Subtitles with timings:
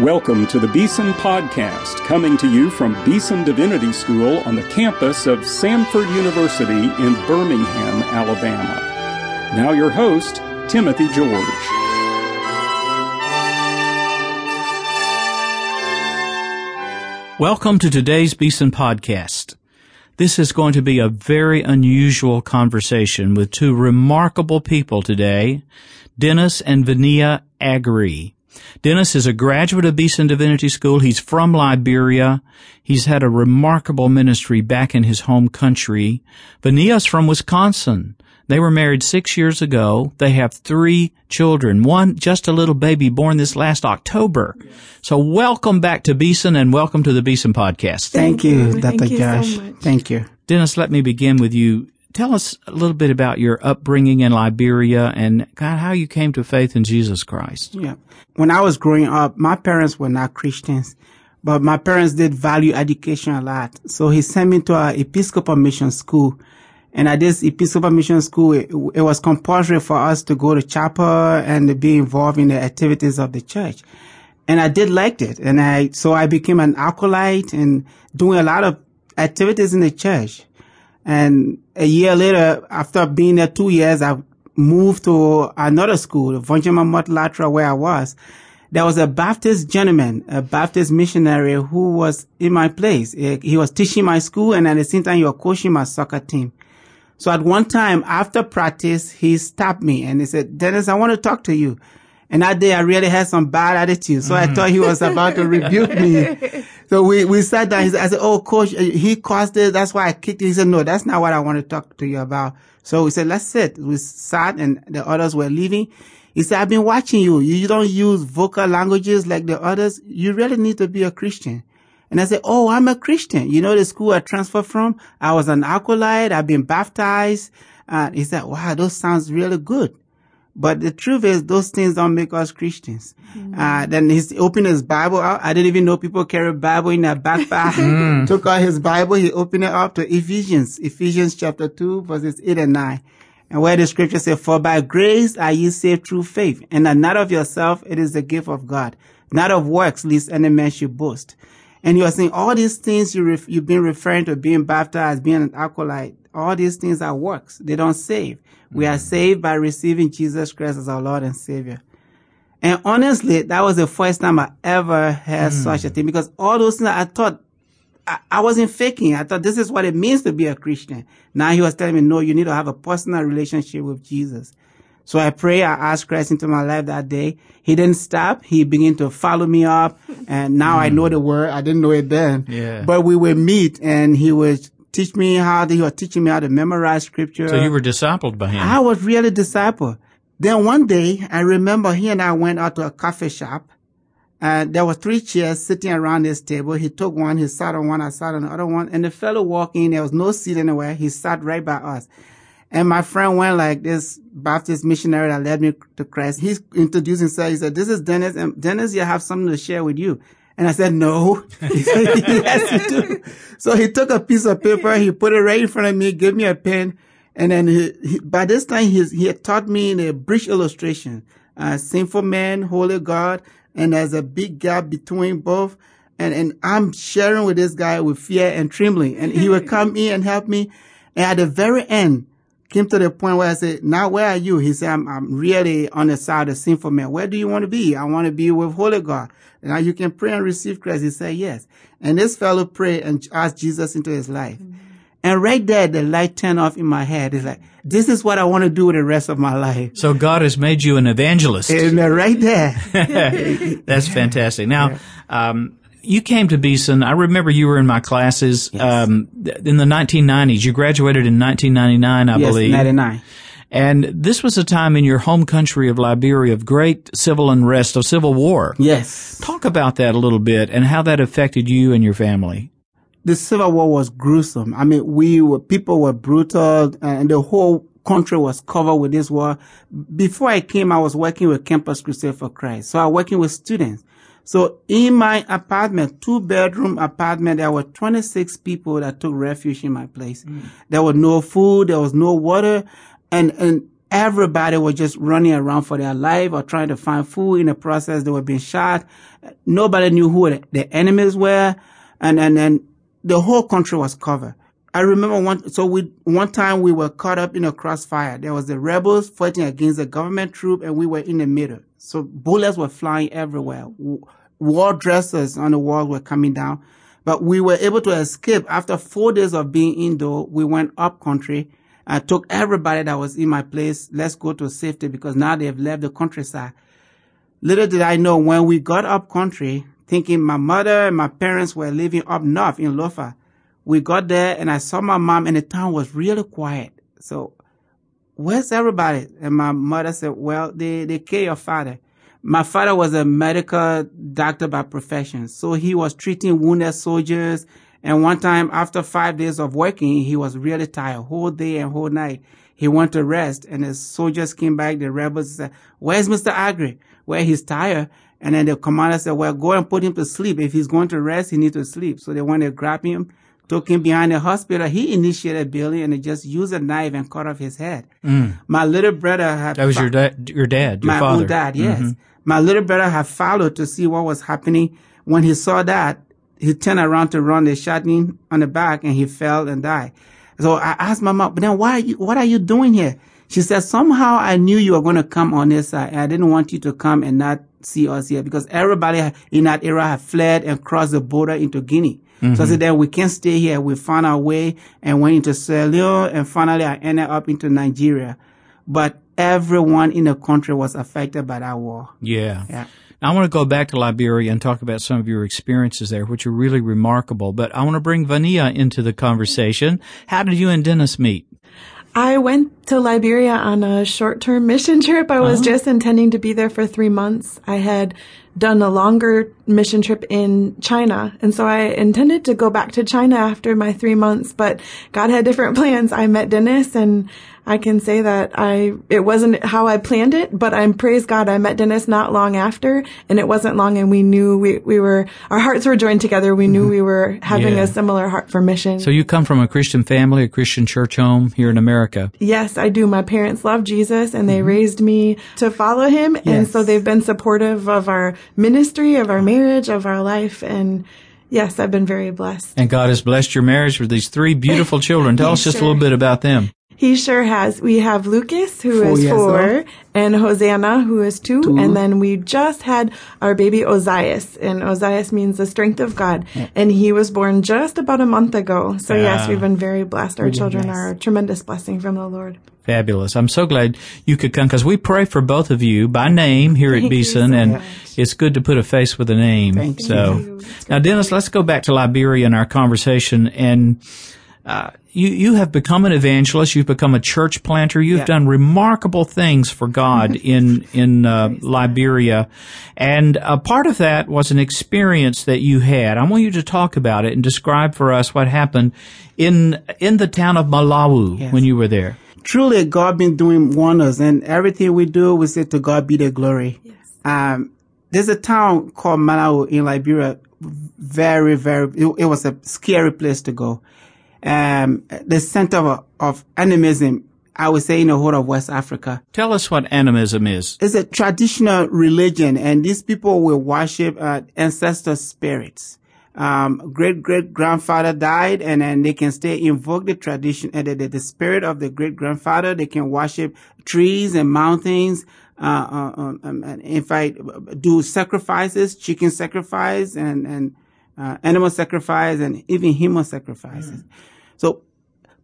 [0.00, 5.26] Welcome to the Beeson Podcast, coming to you from Beeson Divinity School on the campus
[5.26, 8.80] of Samford University in Birmingham, Alabama.
[9.54, 10.36] Now, your host,
[10.70, 11.44] Timothy George.
[17.38, 19.56] Welcome to today's Beeson Podcast.
[20.16, 25.62] This is going to be a very unusual conversation with two remarkable people today,
[26.18, 28.34] Dennis and Vania Agri.
[28.82, 31.00] Dennis is a graduate of Beeson Divinity School.
[31.00, 32.42] He's from Liberia.
[32.82, 36.22] He's had a remarkable ministry back in his home country.
[36.62, 38.16] Vania's from Wisconsin.
[38.48, 40.12] They were married six years ago.
[40.18, 41.84] They have three children.
[41.84, 44.56] One, just a little baby born this last October.
[45.02, 48.08] So welcome back to Beeson and welcome to the Beeson podcast.
[48.08, 48.98] Thank, you, Dr.
[48.98, 49.56] Thank you so Josh.
[49.56, 49.74] much.
[49.76, 50.24] Thank you.
[50.48, 51.86] Dennis, let me begin with you.
[52.12, 56.32] Tell us a little bit about your upbringing in Liberia and God, how you came
[56.32, 57.74] to faith in Jesus Christ.
[57.74, 57.94] Yeah.
[58.34, 60.96] When I was growing up, my parents were not Christians,
[61.44, 63.78] but my parents did value education a lot.
[63.86, 66.38] So he sent me to a Episcopal mission school.
[66.92, 70.62] And at this Episcopal mission school, it, it was compulsory for us to go to
[70.62, 73.82] chapel and to be involved in the activities of the church.
[74.48, 75.38] And I did like it.
[75.38, 78.80] And I, so I became an acolyte and doing a lot of
[79.16, 80.44] activities in the church.
[81.04, 84.18] And a year later, after being there two years, I
[84.54, 88.16] moved to another school, Voinjama Latra, where I was.
[88.72, 93.12] There was a Baptist gentleman, a Baptist missionary who was in my place.
[93.12, 96.20] He was teaching my school and at the same time he was coaching my soccer
[96.20, 96.52] team.
[97.18, 101.10] So at one time after practice, he stopped me and he said, Dennis, I want
[101.12, 101.78] to talk to you.
[102.30, 104.22] And that day I really had some bad attitude.
[104.22, 106.64] So I thought he was about to rebuke me.
[106.90, 107.84] So we, we sat down.
[107.84, 109.72] He said, I said, Oh, coach, uh, he caused it.
[109.72, 110.48] That's why I kicked him.
[110.48, 112.56] He said, no, that's not what I want to talk to you about.
[112.82, 113.78] So we said, let's sit.
[113.78, 115.86] We sat and the others were leaving.
[116.34, 117.38] He said, I've been watching you.
[117.38, 120.00] You don't use vocal languages like the others.
[120.04, 121.62] You really need to be a Christian.
[122.10, 123.48] And I said, Oh, I'm a Christian.
[123.48, 124.98] You know the school I transferred from?
[125.20, 126.32] I was an acolyte.
[126.32, 127.52] I've been baptized.
[127.86, 129.96] And he said, Wow, those sounds really good.
[130.56, 133.14] But the truth is, those things don't make us Christians.
[133.56, 135.40] Uh, then he's opened his Bible out.
[135.42, 138.26] I didn't even know people carry Bible in their backpack.
[138.26, 139.14] Took out his Bible.
[139.14, 143.00] He opened it up to Ephesians, Ephesians chapter 2, verses 8 and 9.
[143.50, 146.96] And where the scripture says, For by grace are ye saved through faith, and that
[146.96, 148.96] not of yourself, it is the gift of God,
[149.32, 151.36] not of works, lest any man should boast.
[151.82, 155.22] And you are saying all these things you ref- you've been referring to being baptized,
[155.22, 157.58] being an acolyte, all these things are works.
[157.58, 158.38] They don't save.
[158.72, 159.04] We are mm-hmm.
[159.04, 161.80] saved by receiving Jesus Christ as our Lord and Savior.
[162.62, 165.64] And honestly, that was the first time I ever had mm.
[165.64, 167.40] such a thing because all those things I thought
[168.06, 169.14] I, I wasn't faking.
[169.14, 171.06] I thought this is what it means to be a Christian.
[171.32, 174.52] Now he was telling me, no, you need to have a personal relationship with Jesus.
[175.04, 177.38] So I pray, I asked Christ into my life that day.
[177.62, 178.44] He didn't stop.
[178.44, 179.98] He began to follow me up.
[180.28, 180.94] And now I mm.
[180.94, 181.50] know the word.
[181.50, 182.46] I didn't know it then.
[182.48, 182.82] Yeah.
[182.82, 186.30] But we would meet and he would teach me how to, he was teaching me
[186.30, 187.48] how to memorize scripture.
[187.48, 188.60] So you were discipled by him.
[188.60, 189.96] I was really disciple.
[190.38, 193.70] Then one day, I remember he and I went out to a coffee shop.
[194.42, 196.72] And there were three chairs sitting around this table.
[196.72, 198.88] He took one, he sat on one, I sat on the other one.
[198.88, 200.94] And the fellow walked in, there was no seat anywhere.
[200.94, 202.08] He sat right by us.
[202.70, 206.40] And my friend went like this Baptist missionary that led me to Christ.
[206.40, 207.50] He introduced himself.
[207.50, 208.34] He said, this is Dennis.
[208.34, 210.20] And Dennis, you have something to share with you.
[210.60, 211.42] And I said, no.
[211.62, 213.22] He said, yes, you do.
[213.56, 214.94] So he took a piece of paper.
[214.96, 216.98] He put it right in front of me, gave me a pen.
[217.34, 220.48] And then he, he, by this time, he, he had taught me in a brief
[220.48, 221.24] illustration,
[221.56, 223.40] uh, sinful man, holy God.
[223.74, 225.78] And there's a big gap between both.
[226.18, 229.16] And, and I'm sharing with this guy with fear and trembling.
[229.16, 230.70] And he would come in and help me.
[231.16, 232.26] And at the very end,
[232.70, 234.58] came to the point where I said, now where are you?
[234.58, 237.10] He said, I'm, I'm really on the side of sinful man.
[237.10, 237.96] Where do you want to be?
[237.96, 239.30] I want to be with Holy God.
[239.60, 241.02] Now you can pray and receive Christ.
[241.02, 241.66] He said, yes.
[242.00, 244.58] And this fellow prayed and asked Jesus into his life.
[245.22, 247.34] And right there, the light turned off in my head.
[247.34, 249.96] It's like, this is what I want to do with the rest of my life.
[249.96, 251.70] so God has made you an evangelist.
[251.70, 252.80] And right there.
[253.84, 254.66] That's fantastic.
[254.68, 257.02] Now, um, you came to Beeson.
[257.02, 259.28] I remember you were in my classes um,
[259.64, 260.64] in the 1990s.
[260.64, 262.70] You graduated in 1999, I yes, believe.
[262.70, 263.22] 99.
[263.72, 267.94] And this was a time in your home country of Liberia of great civil unrest,
[267.96, 268.74] of civil war.
[268.78, 269.38] Yes.
[269.40, 272.72] Talk about that a little bit and how that affected you and your family.
[273.24, 274.74] the Civil War was gruesome.
[274.74, 279.30] I mean, we were, people were brutal and the whole country was covered with this
[279.30, 279.58] war.
[280.16, 282.90] Before I came, I was working with Campus Crusade for Christ.
[282.90, 284.02] So I was working with students.
[284.50, 289.92] So in my apartment, two bedroom apartment, there were 26 people that took refuge in
[289.92, 290.44] my place.
[290.44, 290.64] Mm.
[290.88, 291.86] There was no food.
[291.86, 292.82] There was no water.
[293.30, 297.60] And, and everybody was just running around for their life or trying to find food.
[297.60, 299.06] In the process, they were being shot.
[299.66, 301.76] Nobody knew who the, the enemies were.
[302.20, 302.80] And, and, and
[303.22, 304.56] the whole country was covered.
[304.92, 308.36] I remember one, so we, one time we were caught up in a crossfire.
[308.36, 311.78] There was the rebels fighting against the government troop and we were in the middle.
[311.98, 313.86] So bullets were flying everywhere.
[314.60, 316.84] War dresses on the walls were coming down.
[317.24, 320.46] But we were able to escape after four days of being indoor.
[320.46, 321.70] We went up country.
[322.06, 324.08] I took everybody that was in my place.
[324.12, 326.72] Let's go to safety because now they've left the countryside.
[327.62, 331.76] Little did I know when we got up country, thinking my mother and my parents
[331.76, 333.34] were living up north in Lofa.
[333.84, 336.92] We got there and I saw my mom and the town was really quiet.
[337.20, 337.52] So
[338.34, 339.26] where's everybody?
[339.40, 341.98] And my mother said, well, they, they killed your father.
[342.42, 345.48] My father was a medical doctor by profession.
[345.48, 347.66] So he was treating wounded soldiers.
[348.02, 351.92] And one time after five days of working, he was really tired whole day and
[351.92, 352.42] whole night.
[352.74, 354.98] He went to rest and the soldiers came back.
[354.98, 356.50] The rebels said, where's Mr.
[356.50, 356.98] Agri?
[357.26, 358.08] Where he's tired.
[358.40, 360.58] And then the commander said, well, go and put him to sleep.
[360.58, 362.20] If he's going to rest, he needs to sleep.
[362.20, 363.30] So they went to grab him,
[363.70, 364.88] took him behind the hospital.
[364.88, 368.04] He initiated Billy and they just used a knife and cut off his head.
[368.24, 368.58] Mm.
[368.66, 369.76] My little brother had.
[369.76, 371.42] That was your dad, your dad, your my father.
[371.42, 372.00] own dad, yes.
[372.00, 372.10] Mm-hmm.
[372.44, 374.98] My little brother had followed to see what was happening.
[375.24, 376.20] When he saw that,
[376.58, 377.62] he turned around to run.
[377.62, 380.14] They shot him on the back and he fell and died.
[380.58, 383.20] So I asked my mom, but then why are you, what are you doing here?
[383.46, 386.12] She said, somehow I knew you were going to come on this side.
[386.12, 389.84] I didn't want you to come and not see us here because everybody in that
[389.84, 392.20] era had fled and crossed the border into Guinea.
[392.40, 392.54] Mm-hmm.
[392.54, 393.80] So I said, then we can't stay here.
[393.80, 397.68] We found our way and went into Sierra Leone and finally I ended up into
[397.68, 398.36] Nigeria.
[398.86, 402.10] But everyone in the country was affected by that war.
[402.20, 402.64] Yeah.
[402.68, 402.86] Yeah.
[403.22, 406.24] I want to go back to Liberia and talk about some of your experiences there,
[406.24, 407.52] which are really remarkable.
[407.52, 410.00] But I want to bring Vania into the conversation.
[410.28, 411.46] How did you and Dennis meet?
[412.14, 415.30] I went to Liberia on a short-term mission trip.
[415.30, 415.70] I was uh-huh.
[415.70, 417.60] just intending to be there for three months.
[417.66, 418.14] I had
[418.56, 421.36] done a longer mission trip in China.
[421.40, 424.80] And so I intended to go back to China after my three months, but
[425.12, 426.12] God had different plans.
[426.12, 427.28] I met Dennis and
[427.66, 431.48] I can say that I, it wasn't how I planned it, but I'm praise God.
[431.48, 434.98] I met Dennis not long after and it wasn't long and we knew we, we
[434.98, 436.54] were, our hearts were joined together.
[436.54, 436.90] We knew mm-hmm.
[436.90, 437.82] we were having yeah.
[437.82, 438.98] a similar heart for mission.
[438.98, 442.32] So you come from a Christian family, a Christian church home here in America.
[442.40, 443.06] Yes, I do.
[443.06, 444.66] My parents love Jesus and they mm-hmm.
[444.66, 446.36] raised me to follow him.
[446.36, 446.46] Yes.
[446.46, 450.62] And so they've been supportive of our ministry, of our marriage, of our life.
[450.62, 451.04] And
[451.48, 452.74] yes, I've been very blessed.
[452.76, 455.36] And God has blessed your marriage with these three beautiful children.
[455.36, 455.84] Tell us just sure.
[455.84, 456.70] a little bit about them.
[457.00, 457.80] He sure has.
[457.80, 462.18] We have Lucas, who four is four, and Hosanna, who is two, two, and then
[462.18, 463.10] we just had
[463.40, 466.68] our baby Ozias, and Ozias means the strength of God, yeah.
[466.74, 468.98] and he was born just about a month ago.
[468.98, 469.22] So yeah.
[469.22, 469.48] yes, ah.
[469.48, 470.40] we've been very blessed.
[470.40, 470.96] Our really children nice.
[470.96, 472.58] are a tremendous blessing from the Lord.
[472.82, 473.34] Fabulous.
[473.34, 473.96] I'm so glad
[474.26, 477.52] you could come because we pray for both of you by name here at Beeson,
[477.52, 478.09] so and much.
[478.20, 479.74] It's good to put a face with a name.
[479.74, 480.60] Thank so you.
[480.88, 484.02] now, Dennis, let's go back to Liberia in our conversation and
[484.64, 486.74] uh, you you have become an evangelist.
[486.74, 488.00] You've become a church planter.
[488.00, 488.24] You've yeah.
[488.26, 492.48] done remarkable things for God in in uh, Liberia,
[492.96, 496.18] and a part of that was an experience that you had.
[496.18, 498.92] I want you to talk about it and describe for us what happened
[499.36, 501.52] in in the town of Malawi yes.
[501.52, 502.16] when you were there.
[502.42, 506.30] Truly, God been doing wonders, and everything we do, we say to God be the
[506.30, 506.80] glory.
[506.82, 506.94] Yes.
[507.24, 507.72] Um,
[508.10, 510.38] there's a town called Malawi in Liberia.
[510.60, 511.88] Very, very.
[511.96, 513.80] It, it was a scary place to go
[514.42, 519.22] um, the center of, of animism, I would say in the whole of West Africa.
[519.32, 520.78] Tell us what animism is.
[520.80, 525.98] It's a traditional religion, and these people will worship uh, ancestor spirits.
[526.40, 530.94] Um, great great grandfather died, and then they can still invoke the tradition and uh,
[530.94, 532.74] the, the, spirit of the great grandfather.
[532.74, 533.54] They can worship
[533.84, 535.26] trees and mountains.
[535.60, 537.36] Uh, uh um, um, and in fact,
[537.78, 540.76] do sacrifices, chicken sacrifice, and and
[541.18, 544.02] uh, animal sacrifice, and even human sacrifices.
[544.02, 544.08] Mm.
[544.56, 544.80] So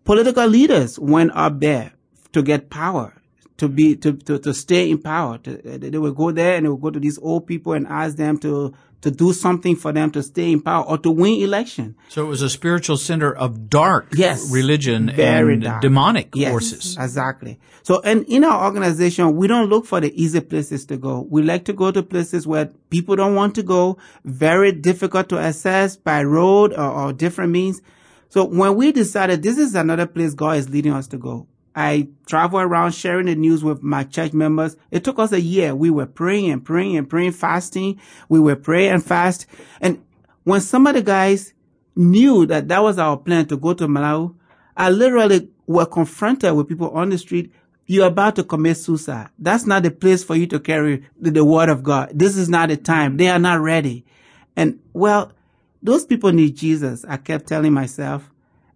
[0.05, 1.93] political leaders went up there
[2.33, 3.13] to get power,
[3.59, 5.37] to be, to, to, to stay in power.
[5.37, 8.17] To, they would go there and they would go to these old people and ask
[8.17, 8.73] them to,
[9.03, 11.95] to do something for them to stay in power or to win election.
[12.09, 15.83] So it was a spiritual center of dark yes, religion and dark.
[15.83, 16.97] demonic yes, forces.
[16.99, 17.59] Exactly.
[17.83, 21.27] So and in our organization, we don't look for the easy places to go.
[21.31, 25.39] We like to go to places where people don't want to go, very difficult to
[25.39, 27.81] access by road or, or different means.
[28.29, 31.47] So when we decided this is another place God is leading us to go,
[31.77, 34.79] I travel around sharing the news with my church members.
[34.91, 35.75] It took us a year.
[35.75, 38.01] We were praying and praying and praying, fasting.
[38.31, 39.45] We were praying and fast.
[39.83, 40.03] And
[40.45, 41.53] when some of the guys
[41.95, 44.35] knew that that was our plan to go to Malawi,
[44.75, 47.53] I literally were confronted with people on the street.
[47.87, 49.29] you're about to commit suicide.
[49.39, 52.11] That's not the place for you to carry the, the word of God.
[52.15, 53.19] This is not the time.
[53.19, 54.05] They are not ready.
[54.57, 55.33] And well,
[55.83, 57.05] those people need Jesus.
[57.07, 58.31] I kept telling myself.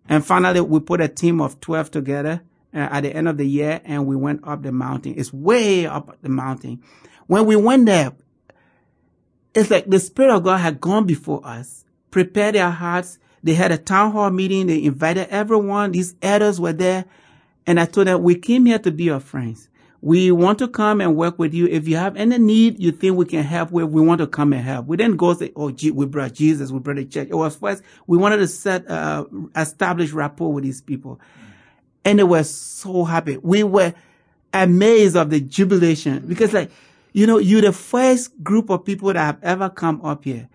[0.08, 3.80] And finally, we put a team of 12 together at the end of the year
[3.84, 5.14] and we went up the mountain.
[5.16, 6.82] It's way up the mountain.
[7.26, 8.12] When we went there,
[9.54, 13.18] it's like the Spirit of God had gone before us, prepared their hearts.
[13.42, 14.66] They had a town hall meeting.
[14.66, 15.92] They invited everyone.
[15.92, 17.06] These elders were there.
[17.66, 19.68] And I told them, we came here to be your friends.
[20.02, 21.66] We want to come and work with you.
[21.66, 24.52] If you have any need you think we can help with, we want to come
[24.54, 24.86] and help.
[24.86, 27.28] We didn't go say, oh, gee, we brought Jesus, we brought the church.
[27.30, 31.20] It was first, we wanted to set, uh, establish rapport with these people.
[32.04, 33.36] And they were so happy.
[33.38, 33.94] We were
[34.52, 36.70] amazed of the jubilation because like,
[37.12, 40.48] you know, you're the first group of people that have ever come up here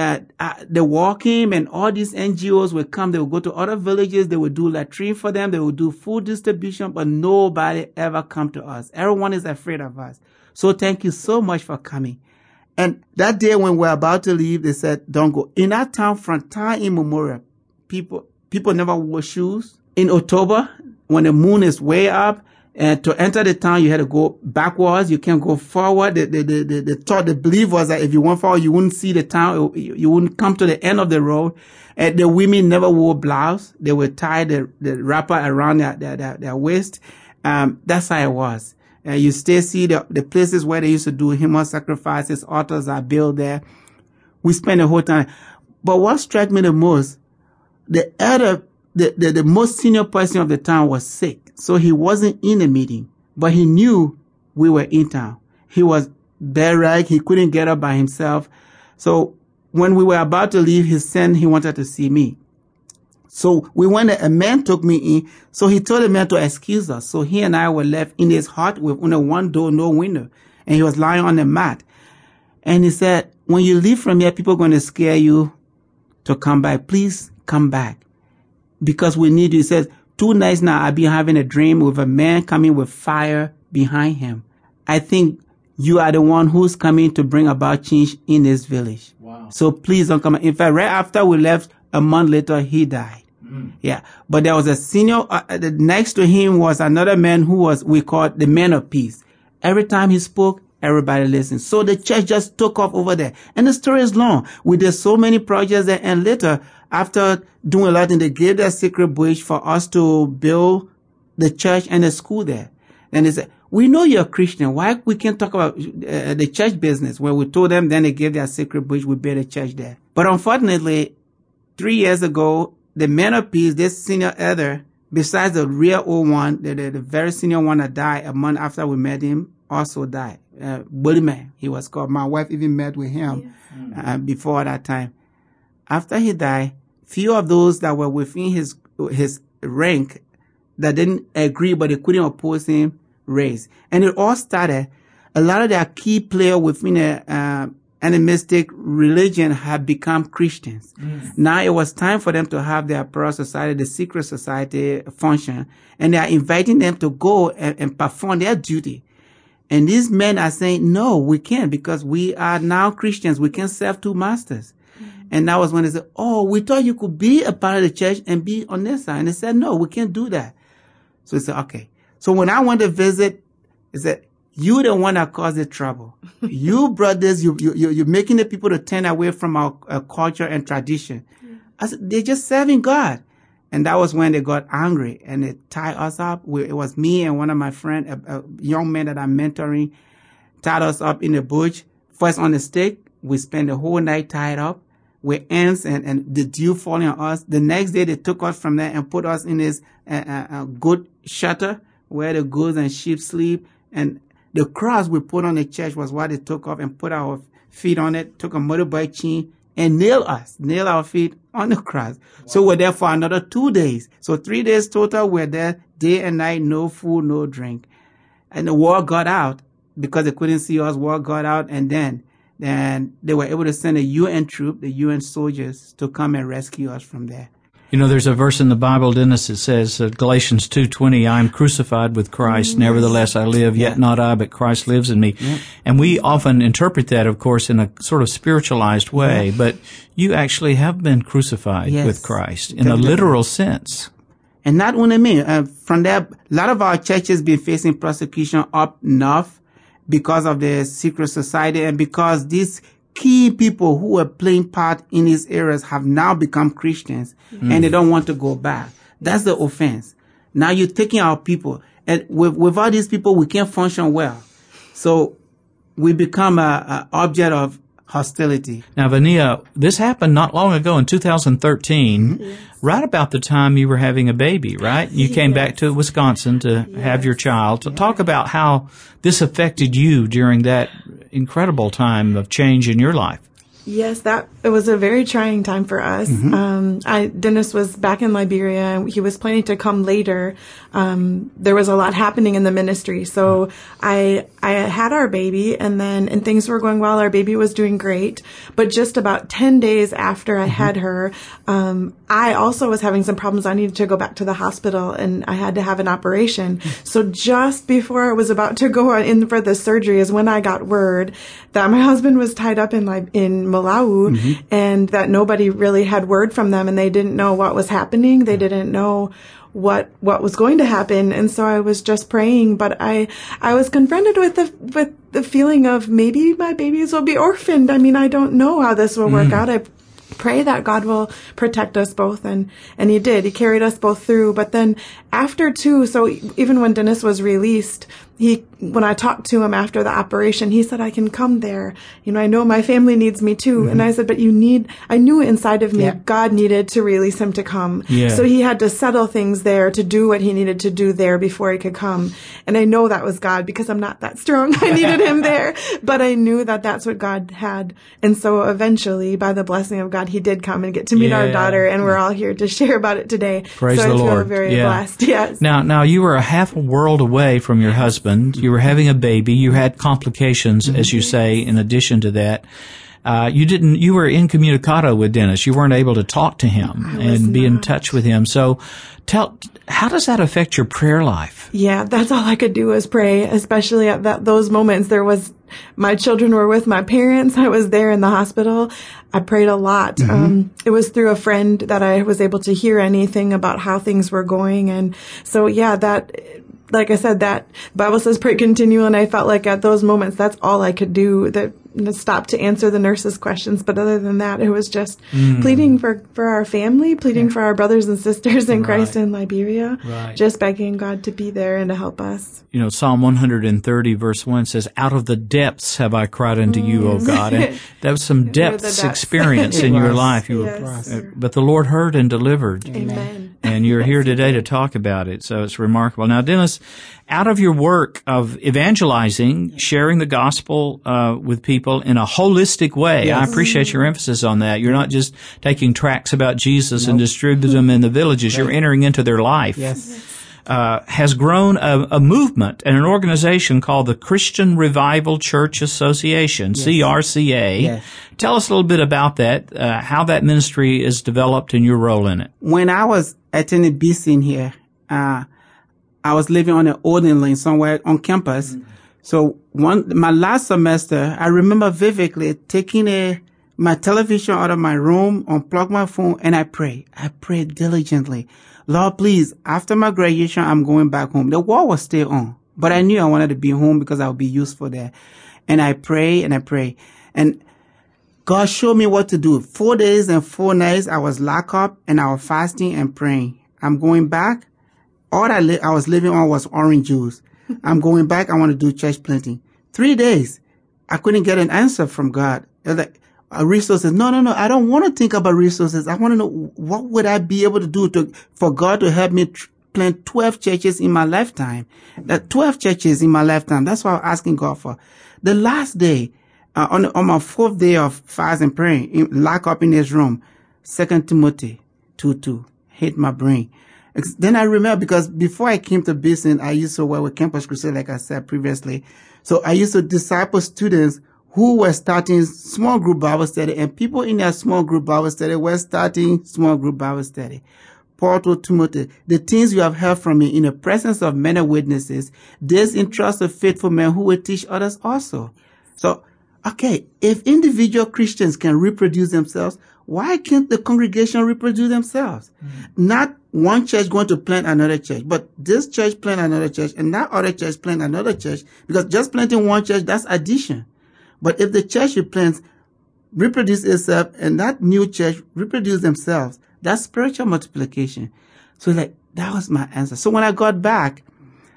[0.00, 3.12] uh, the walking and all these NGOs will come.
[3.12, 4.28] They will go to other villages.
[4.28, 5.50] They will do latrine for them.
[5.50, 8.90] They will do food distribution, but nobody ever come to us.
[8.94, 10.20] Everyone is afraid of us.
[10.54, 12.20] So thank you so much for coming.
[12.76, 15.50] And that day when we're about to leave, they said, don't go.
[15.54, 17.42] In that town, from time immemorial,
[17.88, 19.76] people, people never wore shoes.
[20.00, 20.70] In October,
[21.08, 22.42] when the moon is way up,
[22.74, 25.10] and to enter the town, you had to go backwards.
[25.10, 26.14] You can't go forward.
[26.14, 28.94] The, the, the, the, thought, the belief was that if you went forward, you wouldn't
[28.94, 29.72] see the town.
[29.74, 31.52] You wouldn't come to the end of the road.
[31.98, 33.74] And the women never wore blouse.
[33.78, 37.00] They would tie the, the wrapper around their, their, their, their waist.
[37.44, 38.74] Um, that's how it was.
[39.04, 42.88] And you still see the, the places where they used to do human sacrifices, altars
[42.88, 43.60] are built there.
[44.42, 45.26] We spent the whole time.
[45.84, 47.18] But what struck me the most,
[47.86, 48.62] the elder,
[48.94, 51.52] the, the, the most senior person of the town was sick.
[51.54, 54.18] So he wasn't in the meeting, but he knew
[54.54, 55.38] we were in town.
[55.68, 56.10] He was
[56.42, 57.06] bedrag.
[57.06, 58.48] He couldn't get up by himself.
[58.96, 59.36] So
[59.70, 62.36] when we were about to leave, his son, he wanted to see me.
[63.28, 65.30] So we went, a man took me in.
[65.52, 67.08] So he told the man to excuse us.
[67.08, 70.28] So he and I were left in his hut with only one door, no window.
[70.66, 71.84] And he was lying on the mat.
[72.64, 75.52] And he said, when you leave from here, people are going to scare you
[76.24, 76.88] to come back.
[76.88, 78.04] Please come back
[78.82, 79.60] because we need you.
[79.60, 82.90] He says, Two nights now, I've been having a dream with a man coming with
[82.90, 84.44] fire behind him.
[84.86, 85.40] I think
[85.78, 89.14] you are the one who's coming to bring about change in this village.
[89.18, 89.48] Wow.
[89.48, 90.36] So please don't come.
[90.36, 93.22] In fact, right after we left, a month later, he died.
[93.42, 93.72] Mm.
[93.80, 94.02] Yeah.
[94.28, 97.82] But there was a senior, uh, uh next to him was another man who was,
[97.82, 99.24] we called the man of peace.
[99.62, 101.62] Every time he spoke, everybody listened.
[101.62, 103.32] So the church just took off over there.
[103.56, 104.46] And the story is long.
[104.64, 106.00] We did so many projects there.
[106.02, 106.60] And later,
[106.90, 110.90] after doing a lot, and they gave that secret bridge for us to build
[111.38, 112.70] the church and the school there.
[113.12, 114.74] And they said, we know you're a Christian.
[114.74, 117.20] Why we can't talk about uh, the church business?
[117.20, 119.04] Where we told them, then they gave their secret bridge.
[119.04, 119.96] We built a church there.
[120.14, 121.14] But unfortunately,
[121.78, 126.62] three years ago, the man of peace, this senior elder, besides the real old one,
[126.62, 130.04] the, the, the very senior one that died a month after we met him, also
[130.04, 130.40] died.
[130.60, 132.10] Uh, man, he was called.
[132.10, 133.54] My wife even met with him
[133.96, 135.14] uh, before that time.
[135.88, 136.72] After he died,
[137.10, 138.76] few of those that were within his
[139.10, 140.22] his rank
[140.78, 143.68] that didn't agree but they couldn't oppose him raised.
[143.90, 144.88] And it all started,
[145.34, 147.66] a lot of their key players within a uh,
[148.02, 150.94] animistic religion have become Christians.
[150.98, 151.36] Mm.
[151.36, 155.66] Now it was time for them to have their Poro society, the secret society function,
[155.98, 159.02] and they are inviting them to go and, and perform their duty.
[159.68, 163.38] And these men are saying, no, we can't because we are now Christians.
[163.38, 164.74] We can't serve two masters.
[165.30, 167.82] And that was when they said, Oh, we thought you could be a part of
[167.82, 169.20] the church and be on this side.
[169.20, 170.54] And they said, No, we can't do that.
[171.24, 171.88] So he said, Okay.
[172.18, 173.42] So when I went to visit,
[173.92, 176.16] he said, you the one that caused the trouble.
[176.42, 180.02] you brought this, you, you, you're making the people to turn away from our, our
[180.02, 181.24] culture and tradition.
[181.42, 181.56] Yeah.
[181.78, 183.22] I said, they're just serving God.
[183.72, 186.46] And that was when they got angry and they tied us up.
[186.46, 189.38] We, it was me and one of my friends, a, a, young man that I'm
[189.38, 189.92] mentoring,
[190.60, 191.84] tied us up in the bush.
[192.12, 192.98] First on the stick.
[193.22, 194.82] We spent the whole night tied up
[195.22, 197.42] with ants and, and the dew falling on us.
[197.44, 200.46] The next day they took us from there and put us in this uh, uh,
[200.50, 203.66] uh goat shelter where the goats and sheep sleep.
[203.92, 204.20] And
[204.52, 207.40] the cross we put on the church was what they took off and put our
[207.70, 211.76] feet on it, took a motorbike chain and nail us, nail our feet on the
[211.76, 212.16] cross.
[212.16, 212.46] Wow.
[212.46, 214.08] So we're there for another two days.
[214.20, 215.30] So three days total.
[215.30, 217.86] We're there day and night, no food, no drink.
[218.50, 219.60] And the war got out
[219.98, 220.96] because they couldn't see us.
[220.96, 222.24] War got out and then
[222.62, 226.48] and they were able to send a UN troop, the UN soldiers, to come and
[226.48, 227.48] rescue us from there.
[227.90, 231.40] You know, there's a verse in the Bible, Dennis, it says, uh, Galatians 2.20, I
[231.40, 232.82] am crucified with Christ, mm-hmm.
[232.82, 233.98] nevertheless I live, yet yeah.
[233.98, 235.34] not I, but Christ lives in me.
[235.40, 235.58] Yeah.
[235.84, 239.54] And we often interpret that, of course, in a sort of spiritualized way, yeah.
[239.58, 239.76] but
[240.14, 242.06] you actually have been crucified yes.
[242.06, 243.06] with Christ in Definitely.
[243.06, 244.10] a literal sense.
[244.64, 248.66] And not only me, uh, from there, a lot of our churches been facing persecution
[248.72, 249.59] up north
[250.10, 252.82] because of the secret society and because these
[253.14, 257.72] key people who were playing part in these areas have now become Christians mm.
[257.72, 258.90] and they don't want to go back.
[259.20, 260.14] That's the offense.
[260.52, 264.42] Now you're taking our people and with, without these people, we can't function well.
[264.94, 265.36] So
[265.96, 267.78] we become a, a object of
[268.10, 268.84] hostility.
[268.96, 272.42] Now, Vania, this happened not long ago in 2013, mm-hmm.
[272.42, 272.58] yes.
[272.82, 275.10] right about the time you were having a baby, right?
[275.10, 277.02] You came back to Wisconsin to yes.
[277.02, 277.84] have your child.
[277.84, 278.88] So talk about how
[279.22, 280.90] this affected you during that
[281.30, 283.40] incredible time of change in your life.
[283.86, 286.28] Yes, that it was a very trying time for us.
[286.28, 286.54] Mm-hmm.
[286.54, 289.04] Um, I, Dennis was back in Liberia.
[289.08, 290.54] He was planning to come later.
[290.92, 293.70] Um, there was a lot happening in the ministry, so
[294.00, 297.18] I I had our baby, and then and things were going well.
[297.18, 298.42] Our baby was doing great,
[298.76, 300.70] but just about ten days after I mm-hmm.
[300.70, 301.32] had her,
[301.66, 303.66] um, I also was having some problems.
[303.66, 306.78] I needed to go back to the hospital, and I had to have an operation.
[306.78, 307.04] Mm-hmm.
[307.04, 310.60] So just before I was about to go in for the surgery is when I
[310.60, 311.32] got word
[311.72, 314.36] that my husband was tied up in in Malawi.
[314.36, 317.88] Mm-hmm and that nobody really had word from them and they didn't know what was
[317.88, 318.44] happening.
[318.44, 319.32] They didn't know
[319.72, 323.28] what what was going to happen and so I was just praying but I
[323.60, 327.88] I was confronted with the with the feeling of maybe my babies will be orphaned
[327.88, 329.52] I mean I don't know how this will work mm.
[329.52, 329.84] out I
[330.38, 334.24] pray that God will protect us both and and he did he carried us both
[334.24, 334.96] through but then
[335.30, 338.08] after two so even when Dennis was released
[338.40, 341.94] he when I talked to him after the operation, he said, I can come there.
[342.24, 343.80] You know, I know my family needs me too.
[343.80, 343.90] Mm-hmm.
[343.90, 346.14] And I said, but you need, I knew inside of me, yeah.
[346.24, 348.04] God needed to release him to come.
[348.08, 348.28] Yeah.
[348.28, 351.36] So he had to settle things there to do what he needed to do there
[351.36, 352.32] before he could come.
[352.66, 354.74] And I know that was God because I'm not that strong.
[354.78, 357.94] I needed him there, but I knew that that's what God had.
[358.22, 361.28] And so eventually, by the blessing of God, he did come and get to meet
[361.28, 361.40] yeah.
[361.40, 361.86] our daughter.
[361.86, 363.64] And we're all here to share about it today.
[363.76, 364.46] Praise so the I Lord.
[364.46, 365.22] feel very blessed.
[365.30, 365.60] Yes.
[365.60, 368.29] Now, now you were a half a world away from your husband.
[368.54, 369.54] You were having a baby.
[369.54, 370.96] You had complications, mm-hmm.
[370.96, 372.64] as you say, in addition to that.
[373.22, 375.66] Uh, you didn't, you were incommunicado with Dennis.
[375.66, 378.46] You weren't able to talk to him and be in touch with him.
[378.46, 378.78] So
[379.26, 381.68] tell, how does that affect your prayer life?
[381.70, 385.08] Yeah, that's all I could do was pray, especially at that, those moments.
[385.08, 385.52] There was,
[385.96, 387.58] my children were with my parents.
[387.58, 388.90] I was there in the hospital.
[389.34, 390.16] I prayed a lot.
[390.16, 390.30] Mm-hmm.
[390.30, 393.98] Um, it was through a friend that I was able to hear anything about how
[393.98, 394.88] things were going.
[394.88, 396.32] And so, yeah, that,
[396.90, 400.36] like I said, that Bible says pray continually, and I felt like at those moments,
[400.36, 401.50] that's all I could do.
[401.50, 401.72] That
[402.12, 403.82] stop to answer the nurse's questions.
[403.82, 405.60] But other than that, it was just mm.
[405.60, 407.52] pleading for, for our family, pleading yeah.
[407.52, 408.86] for our brothers and sisters in right.
[408.86, 410.36] Christ in Liberia, right.
[410.36, 412.62] just begging God to be there and to help us.
[412.70, 416.80] You know, Psalm 130 verse 1 says, out of the depths have I cried unto
[416.80, 416.86] mm.
[416.86, 417.52] you, O God.
[417.52, 419.04] And that was some depths, depths.
[419.04, 420.48] experience in your life.
[420.48, 421.10] You yes.
[421.10, 422.88] were, but the Lord heard and delivered.
[422.88, 423.49] Amen.
[423.62, 425.42] And you're here today to talk about it.
[425.42, 426.26] So it's remarkable.
[426.26, 426.80] Now, Dennis,
[427.28, 432.96] out of your work of evangelizing, sharing the gospel uh, with people in a holistic
[432.96, 433.26] way.
[433.26, 433.38] Yes.
[433.38, 434.80] I appreciate your emphasis on that.
[434.80, 437.10] You're not just taking tracts about Jesus nope.
[437.10, 438.56] and distributing them in the villages.
[438.56, 438.64] Right.
[438.64, 439.76] You're entering into their life.
[439.76, 440.26] Yes.
[440.66, 446.74] Uh, has grown a, a, movement and an organization called the Christian Revival Church Association,
[446.76, 446.86] yes.
[446.86, 447.82] CRCA.
[447.82, 448.04] Yes.
[448.36, 451.96] Tell us a little bit about that, uh, how that ministry is developed and your
[451.96, 452.50] role in it.
[452.60, 454.74] When I was attending BC here,
[455.08, 455.44] uh,
[456.22, 458.74] I was living on an Odin lane somewhere on campus.
[458.74, 458.90] Mm-hmm.
[459.22, 463.40] So one, my last semester, I remember vividly taking a,
[463.76, 467.06] my television out of my room, unplug my phone, and I pray.
[467.14, 468.48] I prayed diligently.
[468.86, 471.50] Lord, please, after my graduation, I'm going back home.
[471.50, 474.28] The war was still on, but I knew I wanted to be home because I
[474.28, 475.12] would be useful there.
[475.68, 476.96] And I pray and I pray.
[477.34, 477.62] And
[478.50, 479.60] God showed me what to do.
[479.60, 483.60] Four days and four nights, I was locked up and I was fasting and praying.
[483.80, 484.66] I'm going back
[485.30, 487.42] all I, li- I was living on was orange juice.
[487.84, 488.50] I'm going back.
[488.50, 489.62] I want to do church planting.
[489.92, 490.60] Three days.
[491.08, 492.66] I couldn't get an answer from God.
[492.84, 493.20] Like,
[493.56, 494.10] uh, resources.
[494.10, 494.52] No, no, no.
[494.52, 496.08] I don't want to think about resources.
[496.08, 499.12] I want to know what would I be able to do to, for God to
[499.12, 501.86] help me tr- plant 12 churches in my lifetime.
[502.18, 503.84] That 12 churches in my lifetime.
[503.84, 504.96] That's what I'm asking God for.
[505.40, 506.32] The last day,
[506.76, 510.12] uh, on, on my fourth day of fast and praying, in, lock up in his
[510.12, 510.42] room,
[510.82, 511.80] Second Timothy
[512.16, 513.70] 2 2 hit my brain.
[514.38, 517.66] Then I remember because before I came to Beeson, I used to work with Campus
[517.66, 519.04] Crusade, like I said previously.
[519.42, 524.22] So I used to disciple students who were starting small group Bible study and people
[524.22, 527.62] in their small group Bible study were starting small group Bible study.
[528.16, 531.62] Paul told Timothy, the things you have heard from me in the presence of many
[531.62, 532.30] witnesses,
[532.60, 535.54] this entrust a faithful man who will teach others also.
[535.96, 536.22] So
[536.66, 542.50] okay, if individual Christians can reproduce themselves, why can't the congregation reproduce themselves?
[542.64, 543.06] Mm-hmm.
[543.06, 547.14] Not one church going to plant another church, but this church plant another church and
[547.14, 550.86] that other church plant another church because just planting one church, that's addition.
[551.42, 552.60] But if the church you plant
[553.32, 558.32] reproduce itself and that new church reproduce themselves, that's spiritual multiplication.
[558.78, 560.16] So like, that was my answer.
[560.16, 561.22] So when I got back,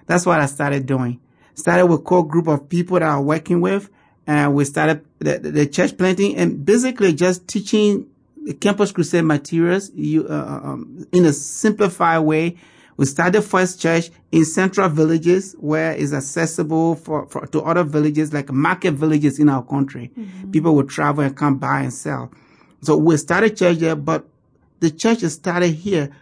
[0.08, 1.20] that's what I started doing.
[1.54, 3.90] Started with core group of people that I was working with
[4.26, 8.08] and we started the, the church planting and basically just teaching
[8.44, 12.58] the campus crusade materials you, uh, uh, um, in a simplified way.
[12.96, 18.32] We started first church in central villages where it's accessible for, for to other villages
[18.34, 20.12] like market villages in our country.
[20.18, 20.52] Mm-hmm.
[20.52, 22.32] People would travel and come buy and sell.
[22.82, 24.28] So we started church there, but
[24.80, 26.16] the church started here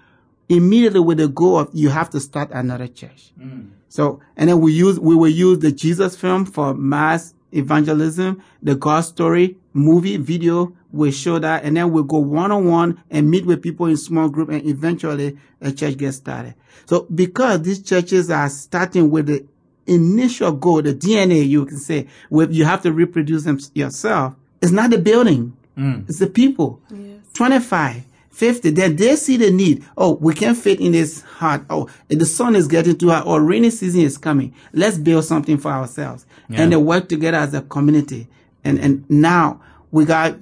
[0.47, 3.31] immediately with the goal of you have to start another church.
[3.39, 3.71] Mm.
[3.89, 8.75] So, and then we use, we will use the Jesus film for mass evangelism, the
[8.75, 13.29] God story, movie, video will show that, and then we'll go one on one and
[13.29, 16.55] meet with people in small group, and eventually a church gets started.
[16.85, 19.45] So because these churches are starting with the
[19.87, 24.71] initial goal, the DNA, you can say, where you have to reproduce them yourself, it's
[24.71, 26.07] not the building, mm.
[26.07, 26.81] it's the people.
[26.89, 27.19] Yes.
[27.33, 29.85] 25, 50, then they see the need.
[29.97, 31.63] Oh, we can't fit in this hut.
[31.69, 33.27] Oh, the sun is getting too hot.
[33.27, 34.53] Or rainy season is coming.
[34.73, 36.25] Let's build something for ourselves.
[36.49, 36.61] Yeah.
[36.61, 38.27] And they work together as a community.
[38.63, 40.37] And, and now we got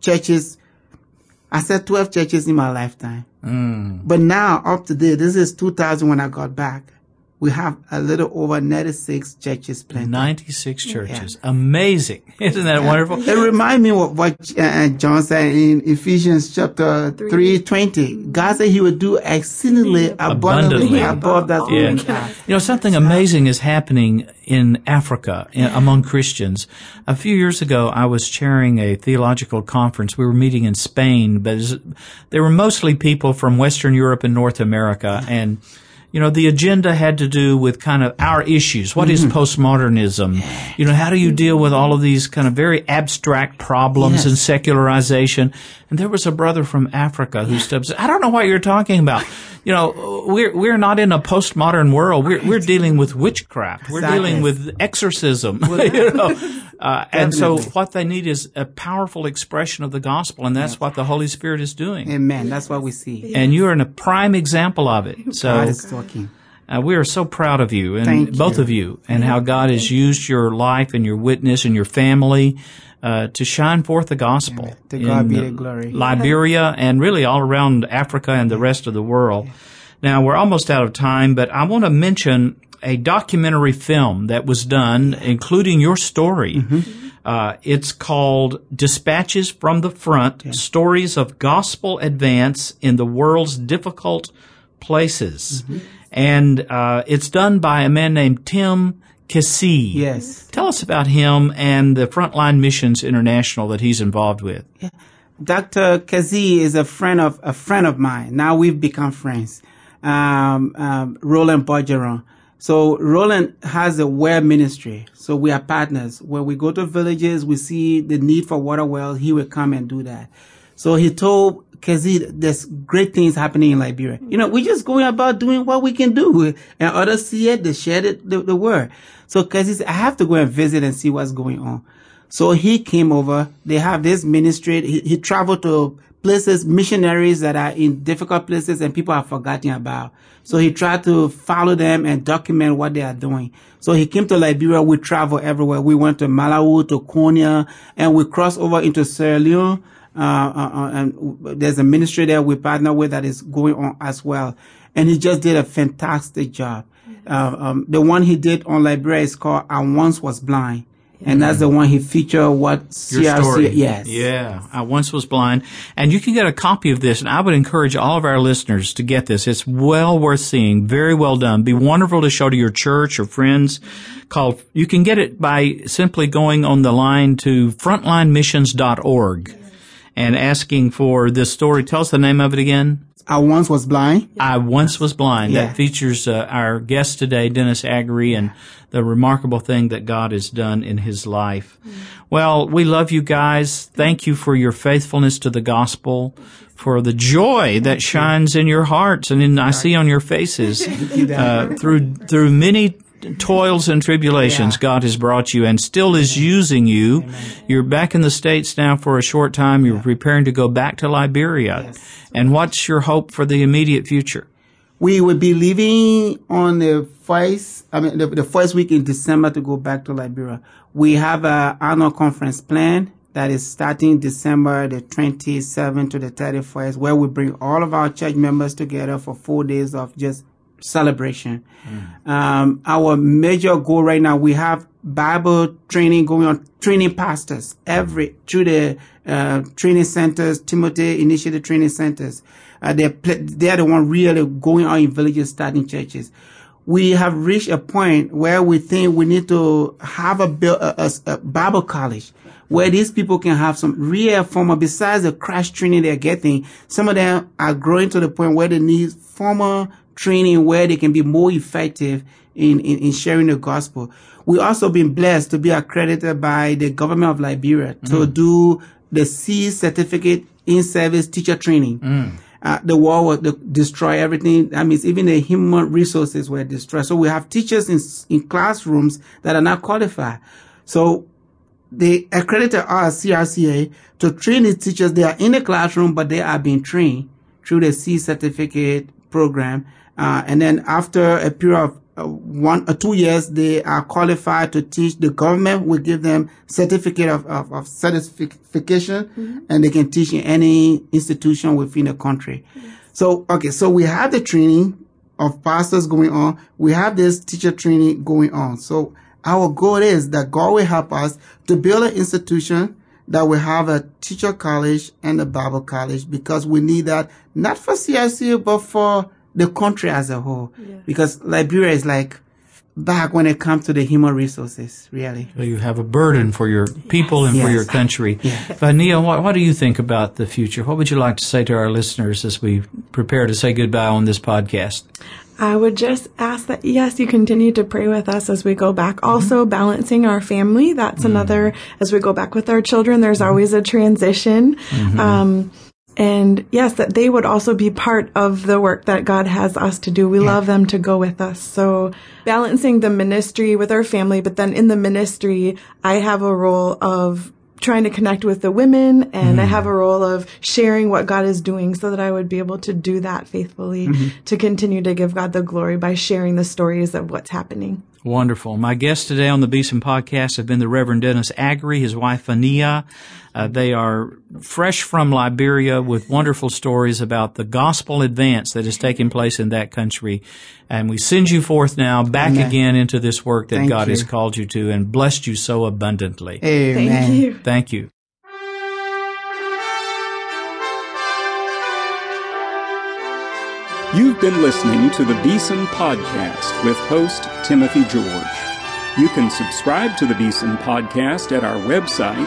[0.00, 0.58] churches.
[1.50, 3.24] I said 12 churches in my lifetime.
[3.42, 4.02] Mm.
[4.04, 6.92] But now up to date, this is 2000 when I got back
[7.42, 10.10] we have a little over 96 churches planted.
[10.10, 11.38] 96 churches.
[11.42, 11.50] Yeah.
[11.50, 12.22] Amazing.
[12.40, 13.28] Isn't that wonderful?
[13.28, 18.26] It reminds me of what uh, John said in Ephesians chapter 3, 20.
[18.26, 21.00] God said he would do exceedingly abundantly, abundantly.
[21.00, 21.68] above that.
[21.68, 22.28] Yeah.
[22.46, 26.68] You know, something amazing is happening in Africa in, among Christians.
[27.08, 30.16] A few years ago, I was chairing a theological conference.
[30.16, 31.58] We were meeting in Spain, but
[32.30, 35.24] there were mostly people from Western Europe and North America.
[35.28, 35.58] And
[36.12, 38.94] you know, the agenda had to do with kind of our issues.
[38.94, 39.26] What mm-hmm.
[39.26, 40.78] is postmodernism?
[40.78, 44.16] You know, how do you deal with all of these kind of very abstract problems
[44.16, 44.26] yes.
[44.26, 45.52] and secularization?
[45.88, 49.00] And there was a brother from Africa who steps, I don't know what you're talking
[49.00, 49.24] about.
[49.64, 52.24] You know, we're, we're not in a postmodern world.
[52.24, 53.88] We're, we're dealing with witchcraft.
[53.90, 54.18] We're exactly.
[54.18, 55.60] dealing with exorcism.
[55.78, 56.58] you know?
[56.82, 60.80] Uh, and so what they need is a powerful expression of the gospel, and that's
[60.80, 62.10] what the Holy Spirit is doing.
[62.10, 62.50] Amen.
[62.50, 63.32] That's what we see.
[63.36, 65.16] And you are in a prime example of it.
[65.36, 66.28] So God is talking.
[66.68, 69.90] Uh, we are so proud of you and both of you and how God has
[69.90, 72.56] used your life and your witness and your family
[73.02, 74.74] uh, to shine forth the gospel.
[74.90, 75.90] To God be the glory.
[75.90, 79.48] Liberia and really all around Africa and the rest of the world.
[80.02, 84.46] Now we're almost out of time, but I want to mention a documentary film that
[84.46, 86.56] was done, including your story.
[86.56, 87.08] Mm-hmm.
[87.24, 90.52] Uh, it's called Dispatches from the Front, yeah.
[90.52, 94.32] Stories of Gospel Advance in the World's Difficult
[94.80, 95.62] Places.
[95.62, 95.86] Mm-hmm.
[96.12, 99.94] And uh, it's done by a man named Tim Keesee.
[99.94, 100.46] Yes.
[100.48, 104.64] Tell us about him and the Frontline Missions International that he's involved with.
[104.78, 104.90] Yeah.
[105.42, 105.98] Dr.
[106.00, 108.36] Keesee is a friend of a friend of mine.
[108.36, 109.62] Now we've become friends.
[110.02, 112.24] Um, um, Roland Bergeron.
[112.58, 115.06] So Roland has a well ministry.
[115.14, 116.20] So we are partners.
[116.20, 119.18] When we go to villages, we see the need for water wells.
[119.18, 120.30] He will come and do that.
[120.76, 124.20] So he told Keesee, there's great things happening in Liberia.
[124.28, 126.54] You know, we're just going about doing what we can do.
[126.78, 128.90] And others see it, they share it, the, the word.
[129.26, 131.84] So said, I have to go and visit and see what's going on.
[132.28, 133.48] So he came over.
[133.66, 134.80] They have this ministry.
[134.80, 139.72] He, he traveled to places, missionaries that are in difficult places and people are forgotten
[139.72, 140.12] about.
[140.44, 143.52] So he tried to follow them and document what they are doing.
[143.80, 144.82] So he came to Liberia.
[144.82, 145.80] We travel everywhere.
[145.80, 149.82] We went to Malawi, to Konya, and we crossed over into Sierra Leone.
[150.16, 153.96] Uh, uh, uh, and there's a ministry there we partner with that is going on
[154.00, 154.56] as well.
[154.94, 156.84] And he just did a fantastic job.
[157.26, 160.84] Uh, um, the one he did on Liberia is called I Once Was Blind
[161.24, 163.68] and that's the one he featured what Your story.
[163.70, 164.06] yes.
[164.06, 164.66] Yeah.
[164.72, 165.62] I once was blind.
[165.96, 168.38] And you can get a copy of this, and I would encourage all of our
[168.38, 169.46] listeners to get this.
[169.46, 170.86] It's well worth seeing.
[170.86, 171.62] Very well done.
[171.62, 173.80] Be wonderful to show to your church or friends.
[174.28, 179.61] Called, you can get it by simply going on the line to frontlinemissions.org
[180.16, 181.84] and asking for this story.
[181.84, 183.06] Tell us the name of it again.
[183.26, 184.28] I once was blind.
[184.38, 185.52] I once was blind.
[185.52, 185.66] Yeah.
[185.66, 188.52] That features uh, our guest today, Dennis Agri, and
[188.90, 191.78] the remarkable thing that God has done in his life.
[191.86, 191.92] Mm.
[192.30, 193.86] Well, we love you guys.
[193.86, 196.34] Thank you for your faithfulness to the gospel,
[196.74, 200.86] for the joy that shines in your hearts and in, I see on your faces
[200.88, 202.98] uh, through through many
[203.38, 204.80] toils and tribulations, Yeah.
[204.80, 207.24] God has brought you and still is using you.
[207.68, 209.84] You're back in the States now for a short time.
[209.86, 211.82] You're preparing to go back to Liberia.
[211.86, 212.28] Yes.
[212.34, 214.46] And what's your hope for the immediate future?
[214.98, 219.50] We will be leaving on the first, I mean, the, the first week in December
[219.50, 220.60] to go back to Liberia.
[220.94, 226.96] We have a annual conference plan that is starting December the 27th to the 31st,
[226.98, 230.44] where we bring all of our church members together for four days of just
[230.82, 231.64] celebration.
[232.26, 238.36] Um, our major goal right now, we have Bible training going on, training pastors every
[238.46, 242.42] through the uh, training centers, Timothy Initiative Training Centers.
[242.80, 246.30] Uh, they're they're the one really going on in villages, starting churches.
[246.84, 251.12] We have reached a point where we think we need to have a, a, a,
[251.34, 252.32] a Bible college
[252.68, 257.06] where these people can have some real formal, besides the crash training they're getting, some
[257.06, 261.12] of them are growing to the point where they need formal training where they can
[261.12, 262.22] be more effective
[262.54, 264.10] in, in, in sharing the gospel.
[264.44, 269.24] We also been blessed to be accredited by the government of Liberia to do the
[269.24, 272.00] C certificate in service teacher training.
[272.64, 274.68] Uh, the war de- destroy everything.
[274.68, 277.06] That means even the human resources were destroyed.
[277.06, 277.98] So we have teachers in,
[278.28, 280.38] in classrooms that are not qualified.
[280.84, 281.26] So
[281.90, 285.12] they accredited us, CRCA, to train these teachers.
[285.12, 287.28] They are in the classroom, but they are being trained
[287.66, 289.86] through the C certificate program.
[290.16, 294.72] Uh, and then after a period of uh, one or two years, they are qualified
[294.72, 295.16] to teach.
[295.16, 300.42] The government will give them certificate of, of, of certification and they can teach in
[300.42, 302.64] any institution within the country.
[303.14, 304.98] So, okay, so we have the training
[305.38, 306.58] of pastors going on.
[306.78, 308.76] We have this teacher training going on.
[308.76, 312.96] So our goal is that God will help us to build an institution
[313.28, 317.78] that will have a teacher college and a Bible college because we need that not
[317.78, 320.72] for CIC but for the country as a whole.
[321.06, 322.38] Because Liberia is like
[322.94, 325.48] back when it comes to the human resources, really.
[325.56, 328.34] So you have a burden for your people and for your country.
[328.78, 330.84] Vania, what, what do you think about the future?
[330.84, 334.08] What would you like to say to our listeners as we prepare to say goodbye
[334.08, 335.04] on this podcast?
[335.58, 338.92] I would just ask that, yes, you continue to pray with us as we go
[338.92, 339.16] back.
[339.16, 339.28] Mm-hmm.
[339.30, 340.92] Also, balancing our family.
[340.92, 343.48] That's another, as we go back with our children, there's Mm-hmm.
[343.48, 344.76] always a transition.
[345.18, 345.70] Um,
[346.16, 349.98] and yes, that they would also be part of the work that God has us
[350.00, 350.28] to do.
[350.28, 351.60] We love them to go with us.
[351.60, 352.12] So
[352.44, 356.98] balancing the ministry with our family, but then in the ministry, I have a role
[357.00, 359.68] of trying to connect with the women and I mm.
[359.68, 362.78] have a role of sharing what God is doing so that I would be able
[362.78, 364.44] to do that faithfully mm-hmm.
[364.44, 368.02] to continue to give God the glory by sharing the stories of what's happening.
[368.24, 368.76] Wonderful.
[368.76, 372.44] My guests today on the Beeson podcast have been the Reverend Dennis Agri, his wife
[372.44, 373.04] Vania.
[373.54, 378.96] Uh, they are fresh from Liberia with wonderful stories about the gospel advance that is
[378.96, 380.42] taking place in that country.
[380.88, 382.66] And we send you forth now back Amen.
[382.66, 385.84] again into this work that Thank God has called you to and blessed you so
[385.84, 386.60] abundantly.
[386.62, 387.08] Amen.
[387.08, 387.58] Thank you.
[387.58, 388.10] Thank you.
[394.14, 398.28] You've been listening to the Beeson Podcast with host Timothy George.
[399.18, 402.46] You can subscribe to the Beeson Podcast at our website,